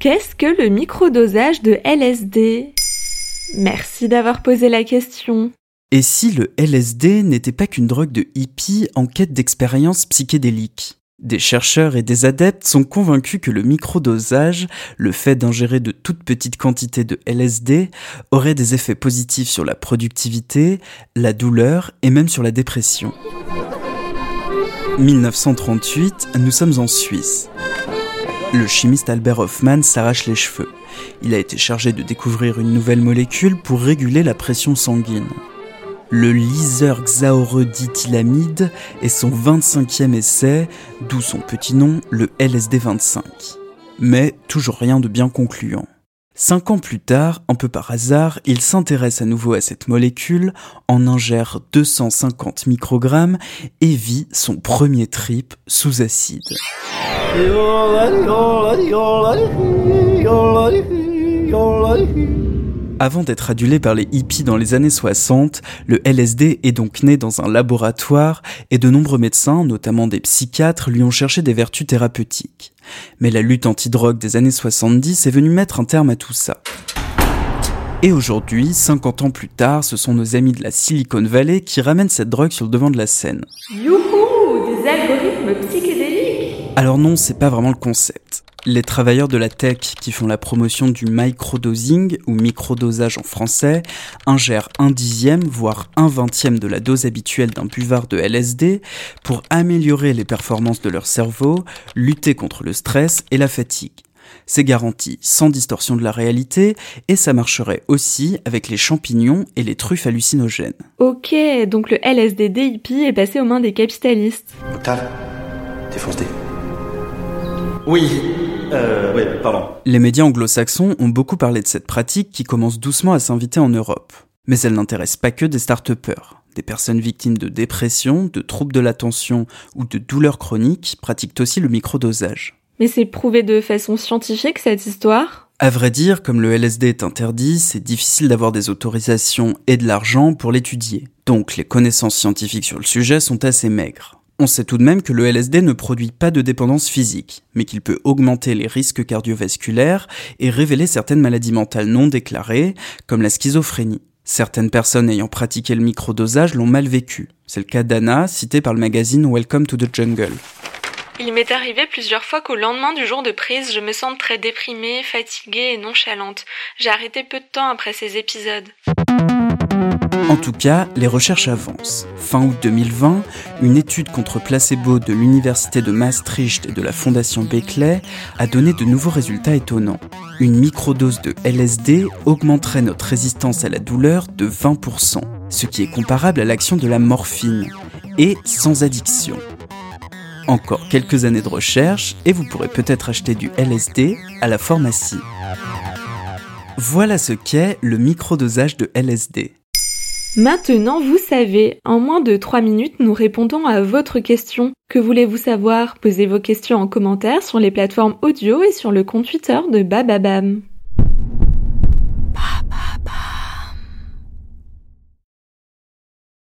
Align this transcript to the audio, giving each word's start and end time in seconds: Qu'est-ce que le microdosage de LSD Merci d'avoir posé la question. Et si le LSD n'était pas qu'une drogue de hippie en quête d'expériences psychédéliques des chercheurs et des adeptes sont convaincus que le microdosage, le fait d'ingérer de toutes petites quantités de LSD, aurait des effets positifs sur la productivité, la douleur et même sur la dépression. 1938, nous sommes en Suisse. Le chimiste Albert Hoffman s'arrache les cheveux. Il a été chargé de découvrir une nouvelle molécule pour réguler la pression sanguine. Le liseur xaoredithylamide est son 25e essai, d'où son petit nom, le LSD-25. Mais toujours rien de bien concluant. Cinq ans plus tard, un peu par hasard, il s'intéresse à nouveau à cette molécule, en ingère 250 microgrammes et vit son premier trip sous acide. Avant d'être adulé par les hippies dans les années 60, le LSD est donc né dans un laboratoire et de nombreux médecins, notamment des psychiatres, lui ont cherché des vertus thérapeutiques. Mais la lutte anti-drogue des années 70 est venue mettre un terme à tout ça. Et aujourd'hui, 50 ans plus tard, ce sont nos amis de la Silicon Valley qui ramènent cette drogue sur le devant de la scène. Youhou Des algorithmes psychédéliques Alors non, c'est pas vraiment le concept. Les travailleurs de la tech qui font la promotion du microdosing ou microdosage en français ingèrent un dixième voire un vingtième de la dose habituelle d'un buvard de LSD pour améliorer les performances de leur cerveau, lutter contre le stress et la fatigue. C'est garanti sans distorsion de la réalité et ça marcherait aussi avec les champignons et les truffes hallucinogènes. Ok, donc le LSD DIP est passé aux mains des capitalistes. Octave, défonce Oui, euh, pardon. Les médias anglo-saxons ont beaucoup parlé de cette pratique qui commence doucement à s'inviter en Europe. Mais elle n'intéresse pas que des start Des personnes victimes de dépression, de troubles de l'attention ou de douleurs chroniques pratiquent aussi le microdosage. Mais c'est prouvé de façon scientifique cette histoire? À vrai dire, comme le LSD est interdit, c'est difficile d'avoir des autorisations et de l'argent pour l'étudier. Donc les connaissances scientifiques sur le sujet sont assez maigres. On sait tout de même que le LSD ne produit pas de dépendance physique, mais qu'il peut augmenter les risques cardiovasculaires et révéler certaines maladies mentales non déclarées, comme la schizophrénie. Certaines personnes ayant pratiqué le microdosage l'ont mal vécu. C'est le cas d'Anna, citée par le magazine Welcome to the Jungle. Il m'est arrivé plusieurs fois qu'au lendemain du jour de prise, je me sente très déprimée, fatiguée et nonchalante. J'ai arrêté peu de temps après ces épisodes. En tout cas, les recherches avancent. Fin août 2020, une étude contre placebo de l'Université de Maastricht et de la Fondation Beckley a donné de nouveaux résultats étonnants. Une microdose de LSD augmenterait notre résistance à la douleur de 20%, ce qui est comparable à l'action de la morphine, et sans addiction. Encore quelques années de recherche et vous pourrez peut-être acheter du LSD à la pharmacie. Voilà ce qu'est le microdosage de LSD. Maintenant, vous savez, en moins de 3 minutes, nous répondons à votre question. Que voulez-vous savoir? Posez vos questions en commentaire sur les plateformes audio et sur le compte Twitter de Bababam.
Qu'est-ce 0.00 0.36
que 0.36 0.62
le 0.62 0.68
microdosage 0.68 1.60
de 1.62 1.80
LSD 1.84 2.72
Merci 3.56 4.08
d'avoir 4.08 4.42
posé 4.44 4.68
la 4.68 4.84
question. 4.84 5.50
Et 5.90 6.02
si 6.02 6.30
le 6.30 6.52
LSD 6.56 7.24
n'était 7.24 7.50
pas 7.50 7.66
qu'une 7.66 7.88
drogue 7.88 8.12
de 8.12 8.26
hippie 8.36 8.88
en 8.94 9.06
quête 9.06 9.32
d'expériences 9.32 10.06
psychédéliques 10.06 10.98
des 11.18 11.40
chercheurs 11.40 11.96
et 11.96 12.04
des 12.04 12.26
adeptes 12.26 12.64
sont 12.64 12.84
convaincus 12.84 13.40
que 13.42 13.50
le 13.50 13.62
microdosage, 13.62 14.68
le 14.96 15.10
fait 15.10 15.34
d'ingérer 15.34 15.80
de 15.80 15.90
toutes 15.90 16.22
petites 16.22 16.56
quantités 16.56 17.02
de 17.02 17.18
LSD, 17.26 17.90
aurait 18.30 18.54
des 18.54 18.74
effets 18.74 18.94
positifs 18.94 19.48
sur 19.48 19.64
la 19.64 19.74
productivité, 19.74 20.78
la 21.16 21.32
douleur 21.32 21.90
et 22.02 22.10
même 22.10 22.28
sur 22.28 22.44
la 22.44 22.52
dépression. 22.52 23.12
1938, 25.00 26.28
nous 26.38 26.52
sommes 26.52 26.78
en 26.78 26.86
Suisse. 26.86 27.50
Le 28.54 28.66
chimiste 28.66 29.10
Albert 29.10 29.40
Hoffman 29.40 29.82
s'arrache 29.82 30.26
les 30.26 30.34
cheveux. 30.34 30.70
Il 31.22 31.34
a 31.34 31.38
été 31.38 31.58
chargé 31.58 31.92
de 31.92 32.02
découvrir 32.02 32.58
une 32.58 32.72
nouvelle 32.72 33.02
molécule 33.02 33.60
pour 33.60 33.80
réguler 33.80 34.22
la 34.22 34.32
pression 34.32 34.74
sanguine. 34.74 35.28
Le 36.08 36.32
liseur 36.32 37.04
xaoredithylamide 37.04 38.70
est 39.02 39.08
son 39.10 39.28
25e 39.28 40.14
essai, 40.14 40.66
d'où 41.10 41.20
son 41.20 41.40
petit 41.40 41.74
nom, 41.74 42.00
le 42.08 42.28
LSD-25. 42.38 43.20
Mais 43.98 44.34
toujours 44.48 44.78
rien 44.78 44.98
de 44.98 45.08
bien 45.08 45.28
concluant. 45.28 45.86
Cinq 46.34 46.70
ans 46.70 46.78
plus 46.78 47.00
tard, 47.00 47.42
un 47.48 47.54
peu 47.54 47.68
par 47.68 47.90
hasard, 47.90 48.40
il 48.46 48.62
s'intéresse 48.62 49.20
à 49.20 49.26
nouveau 49.26 49.52
à 49.52 49.60
cette 49.60 49.88
molécule, 49.88 50.54
en 50.86 51.06
ingère 51.06 51.60
250 51.72 52.66
microgrammes 52.66 53.36
et 53.82 53.94
vit 53.94 54.26
son 54.32 54.56
premier 54.56 55.06
trip 55.06 55.54
sous 55.66 56.00
acide. 56.00 56.40
Avant 63.00 63.22
d'être 63.22 63.50
adulé 63.50 63.78
par 63.78 63.94
les 63.94 64.08
hippies 64.10 64.42
dans 64.42 64.56
les 64.56 64.74
années 64.74 64.90
60, 64.90 65.62
le 65.86 66.00
LSD 66.04 66.60
est 66.62 66.72
donc 66.72 67.02
né 67.02 67.16
dans 67.16 67.40
un 67.40 67.48
laboratoire 67.48 68.42
et 68.70 68.78
de 68.78 68.90
nombreux 68.90 69.18
médecins, 69.18 69.64
notamment 69.64 70.08
des 70.08 70.20
psychiatres, 70.20 70.90
lui 70.90 71.02
ont 71.02 71.10
cherché 71.10 71.40
des 71.40 71.52
vertus 71.52 71.86
thérapeutiques. 71.86 72.72
Mais 73.20 73.30
la 73.30 73.40
lutte 73.40 73.66
anti-drogue 73.66 74.18
des 74.18 74.36
années 74.36 74.50
70 74.50 75.26
est 75.26 75.30
venue 75.30 75.50
mettre 75.50 75.78
un 75.78 75.84
terme 75.84 76.10
à 76.10 76.16
tout 76.16 76.32
ça. 76.32 76.60
Et 78.02 78.12
aujourd'hui, 78.12 78.74
50 78.74 79.22
ans 79.22 79.30
plus 79.30 79.48
tard, 79.48 79.84
ce 79.84 79.96
sont 79.96 80.14
nos 80.14 80.36
amis 80.36 80.52
de 80.52 80.62
la 80.62 80.70
Silicon 80.70 81.22
Valley 81.22 81.60
qui 81.60 81.80
ramènent 81.80 82.08
cette 82.08 82.28
drogue 82.28 82.52
sur 82.52 82.64
le 82.64 82.70
devant 82.70 82.90
de 82.90 82.98
la 82.98 83.06
scène. 83.06 83.44
Youhou 83.72 84.66
Des 84.66 84.88
algorithmes 84.88 85.66
psychédéliques 85.68 86.27
Alors 86.78 86.96
non, 86.96 87.16
c'est 87.16 87.40
pas 87.40 87.48
vraiment 87.48 87.70
le 87.70 87.74
concept. 87.74 88.44
Les 88.64 88.82
travailleurs 88.82 89.26
de 89.26 89.36
la 89.36 89.48
tech 89.48 89.78
qui 90.00 90.12
font 90.12 90.28
la 90.28 90.38
promotion 90.38 90.86
du 90.86 91.06
microdosing 91.06 92.18
ou 92.28 92.34
microdosage 92.34 93.18
en 93.18 93.24
français 93.24 93.82
ingèrent 94.26 94.68
un 94.78 94.92
dixième 94.92 95.42
voire 95.42 95.90
un 95.96 96.06
vingtième 96.06 96.60
de 96.60 96.68
la 96.68 96.78
dose 96.78 97.04
habituelle 97.04 97.50
d'un 97.50 97.64
buvard 97.64 98.06
de 98.06 98.18
LSD 98.18 98.80
pour 99.24 99.42
améliorer 99.50 100.12
les 100.12 100.24
performances 100.24 100.80
de 100.80 100.88
leur 100.88 101.08
cerveau, 101.08 101.64
lutter 101.96 102.36
contre 102.36 102.62
le 102.62 102.72
stress 102.72 103.24
et 103.32 103.38
la 103.38 103.48
fatigue. 103.48 104.04
C'est 104.46 104.62
garanti 104.62 105.18
sans 105.20 105.50
distorsion 105.50 105.96
de 105.96 106.04
la 106.04 106.12
réalité 106.12 106.76
et 107.08 107.16
ça 107.16 107.32
marcherait 107.32 107.82
aussi 107.88 108.38
avec 108.44 108.68
les 108.68 108.76
champignons 108.76 109.46
et 109.56 109.64
les 109.64 109.74
truffes 109.74 110.06
hallucinogènes. 110.06 110.74
Ok, 110.98 111.34
donc 111.66 111.90
le 111.90 111.98
LSD 112.04 112.50
DIP 112.50 112.92
est 113.04 113.12
passé 113.12 113.40
aux 113.40 113.44
mains 113.44 113.58
des 113.58 113.72
capitalistes. 113.72 114.54
Octave, 114.72 115.08
défonce 115.90 116.14
Oui, 117.88 118.20
euh, 118.70 119.42
pardon. 119.42 119.70
Les 119.86 119.98
médias 119.98 120.24
anglo-saxons 120.24 120.94
ont 120.98 121.08
beaucoup 121.08 121.38
parlé 121.38 121.62
de 121.62 121.66
cette 121.66 121.86
pratique 121.86 122.28
qui 122.30 122.44
commence 122.44 122.78
doucement 122.78 123.14
à 123.14 123.18
s'inviter 123.18 123.60
en 123.60 123.70
Europe. 123.70 124.12
Mais 124.46 124.60
elle 124.60 124.74
n'intéresse 124.74 125.16
pas 125.16 125.30
que 125.30 125.46
des 125.46 125.58
start 125.58 125.90
Des 126.54 126.60
personnes 126.60 127.00
victimes 127.00 127.38
de 127.38 127.48
dépression, 127.48 128.28
de 128.30 128.42
troubles 128.42 128.74
de 128.74 128.80
l'attention 128.80 129.46
ou 129.74 129.86
de 129.86 129.96
douleurs 129.96 130.36
chroniques 130.36 130.98
pratiquent 131.00 131.40
aussi 131.40 131.60
le 131.60 131.70
microdosage. 131.70 132.60
Mais 132.78 132.88
c'est 132.88 133.06
prouvé 133.06 133.42
de 133.42 133.62
façon 133.62 133.96
scientifique 133.96 134.58
cette 134.58 134.84
histoire? 134.84 135.48
À 135.58 135.70
vrai 135.70 135.90
dire, 135.90 136.22
comme 136.22 136.42
le 136.42 136.52
LSD 136.52 136.90
est 136.90 137.02
interdit, 137.02 137.58
c'est 137.58 137.82
difficile 137.82 138.28
d'avoir 138.28 138.52
des 138.52 138.68
autorisations 138.68 139.54
et 139.66 139.78
de 139.78 139.86
l'argent 139.86 140.34
pour 140.34 140.52
l'étudier. 140.52 141.08
Donc 141.24 141.56
les 141.56 141.64
connaissances 141.64 142.16
scientifiques 142.16 142.66
sur 142.66 142.78
le 142.78 142.84
sujet 142.84 143.18
sont 143.18 143.46
assez 143.46 143.70
maigres. 143.70 144.17
On 144.40 144.46
sait 144.46 144.62
tout 144.62 144.78
de 144.78 144.84
même 144.84 145.02
que 145.02 145.12
le 145.12 145.26
LSD 145.26 145.62
ne 145.62 145.72
produit 145.72 146.12
pas 146.12 146.30
de 146.30 146.42
dépendance 146.42 146.88
physique, 146.88 147.42
mais 147.54 147.64
qu'il 147.64 147.80
peut 147.80 147.98
augmenter 148.04 148.54
les 148.54 148.68
risques 148.68 149.04
cardiovasculaires 149.04 150.06
et 150.38 150.48
révéler 150.48 150.86
certaines 150.86 151.20
maladies 151.20 151.50
mentales 151.50 151.86
non 151.86 152.06
déclarées, 152.06 152.76
comme 153.08 153.20
la 153.20 153.30
schizophrénie. 153.30 154.00
Certaines 154.22 154.70
personnes 154.70 155.10
ayant 155.10 155.26
pratiqué 155.26 155.74
le 155.74 155.82
microdosage 155.82 156.54
l'ont 156.54 156.66
mal 156.66 156.86
vécu. 156.86 157.30
C'est 157.48 157.58
le 157.58 157.64
cas 157.64 157.82
d'Anna, 157.82 158.28
citée 158.28 158.60
par 158.60 158.74
le 158.74 158.78
magazine 158.78 159.28
Welcome 159.28 159.66
to 159.66 159.76
the 159.76 159.92
Jungle. 159.92 160.34
Il 161.18 161.32
m'est 161.32 161.50
arrivé 161.50 161.88
plusieurs 161.90 162.22
fois 162.22 162.40
qu'au 162.40 162.54
lendemain 162.54 162.92
du 162.92 163.04
jour 163.06 163.24
de 163.24 163.32
prise, 163.32 163.74
je 163.74 163.80
me 163.80 163.90
sente 163.90 164.20
très 164.20 164.38
déprimée, 164.38 165.02
fatiguée 165.02 165.72
et 165.74 165.78
nonchalante. 165.78 166.44
J'ai 166.76 166.90
arrêté 166.90 167.24
peu 167.24 167.40
de 167.40 167.46
temps 167.50 167.70
après 167.70 167.92
ces 167.92 168.16
épisodes. 168.16 168.68
En 170.28 170.36
tout 170.36 170.52
cas, 170.52 170.86
les 170.94 171.06
recherches 171.06 171.48
avancent. 171.48 172.06
Fin 172.16 172.44
août 172.44 172.56
2020, 172.60 173.22
une 173.62 173.78
étude 173.78 174.10
contre 174.10 174.38
placebo 174.38 174.98
de 174.98 175.14
l'Université 175.14 175.80
de 175.80 175.90
Maastricht 175.90 176.66
et 176.66 176.72
de 176.72 176.82
la 176.82 176.92
Fondation 176.92 177.44
Beckley 177.44 178.02
a 178.36 178.46
donné 178.46 178.74
de 178.74 178.84
nouveaux 178.84 179.08
résultats 179.08 179.54
étonnants. 179.54 180.00
Une 180.38 180.58
microdose 180.58 181.22
de 181.22 181.34
LSD 181.44 182.04
augmenterait 182.26 182.82
notre 182.82 183.06
résistance 183.06 183.64
à 183.64 183.70
la 183.70 183.78
douleur 183.78 184.26
de 184.36 184.46
20%, 184.46 185.22
ce 185.48 185.64
qui 185.64 185.82
est 185.82 185.90
comparable 185.90 186.42
à 186.42 186.44
l'action 186.44 186.76
de 186.76 186.86
la 186.86 186.98
morphine, 186.98 187.66
et 188.18 188.36
sans 188.44 188.84
addiction. 188.84 189.38
Encore 190.46 190.88
quelques 190.90 191.24
années 191.24 191.42
de 191.42 191.48
recherche 191.48 192.16
et 192.26 192.34
vous 192.34 192.44
pourrez 192.44 192.68
peut-être 192.68 193.08
acheter 193.08 193.34
du 193.34 193.50
LSD 193.56 194.18
à 194.42 194.48
la 194.48 194.58
pharmacie. 194.58 195.20
Voilà 196.76 197.16
ce 197.16 197.32
qu'est 197.32 197.78
le 197.80 197.96
microdosage 197.96 198.76
de 198.76 198.90
LSD. 198.94 199.57
Maintenant, 200.36 201.00
vous 201.00 201.18
savez, 201.18 201.80
en 201.84 201.98
moins 201.98 202.20
de 202.20 202.36
3 202.36 202.60
minutes, 202.60 203.00
nous 203.00 203.12
répondons 203.12 203.66
à 203.66 203.80
votre 203.82 204.20
question. 204.20 204.72
Que 204.88 204.98
voulez-vous 204.98 205.36
savoir? 205.36 205.98
Posez 205.98 206.26
vos 206.26 206.38
questions 206.38 206.78
en 206.78 206.86
commentaire 206.86 207.42
sur 207.42 207.58
les 207.58 207.70
plateformes 207.70 208.16
audio 208.22 208.62
et 208.62 208.72
sur 208.72 208.92
le 208.92 209.04
compte 209.04 209.26
Twitter 209.26 209.58
de 209.70 209.82
Bababam. 209.82 210.62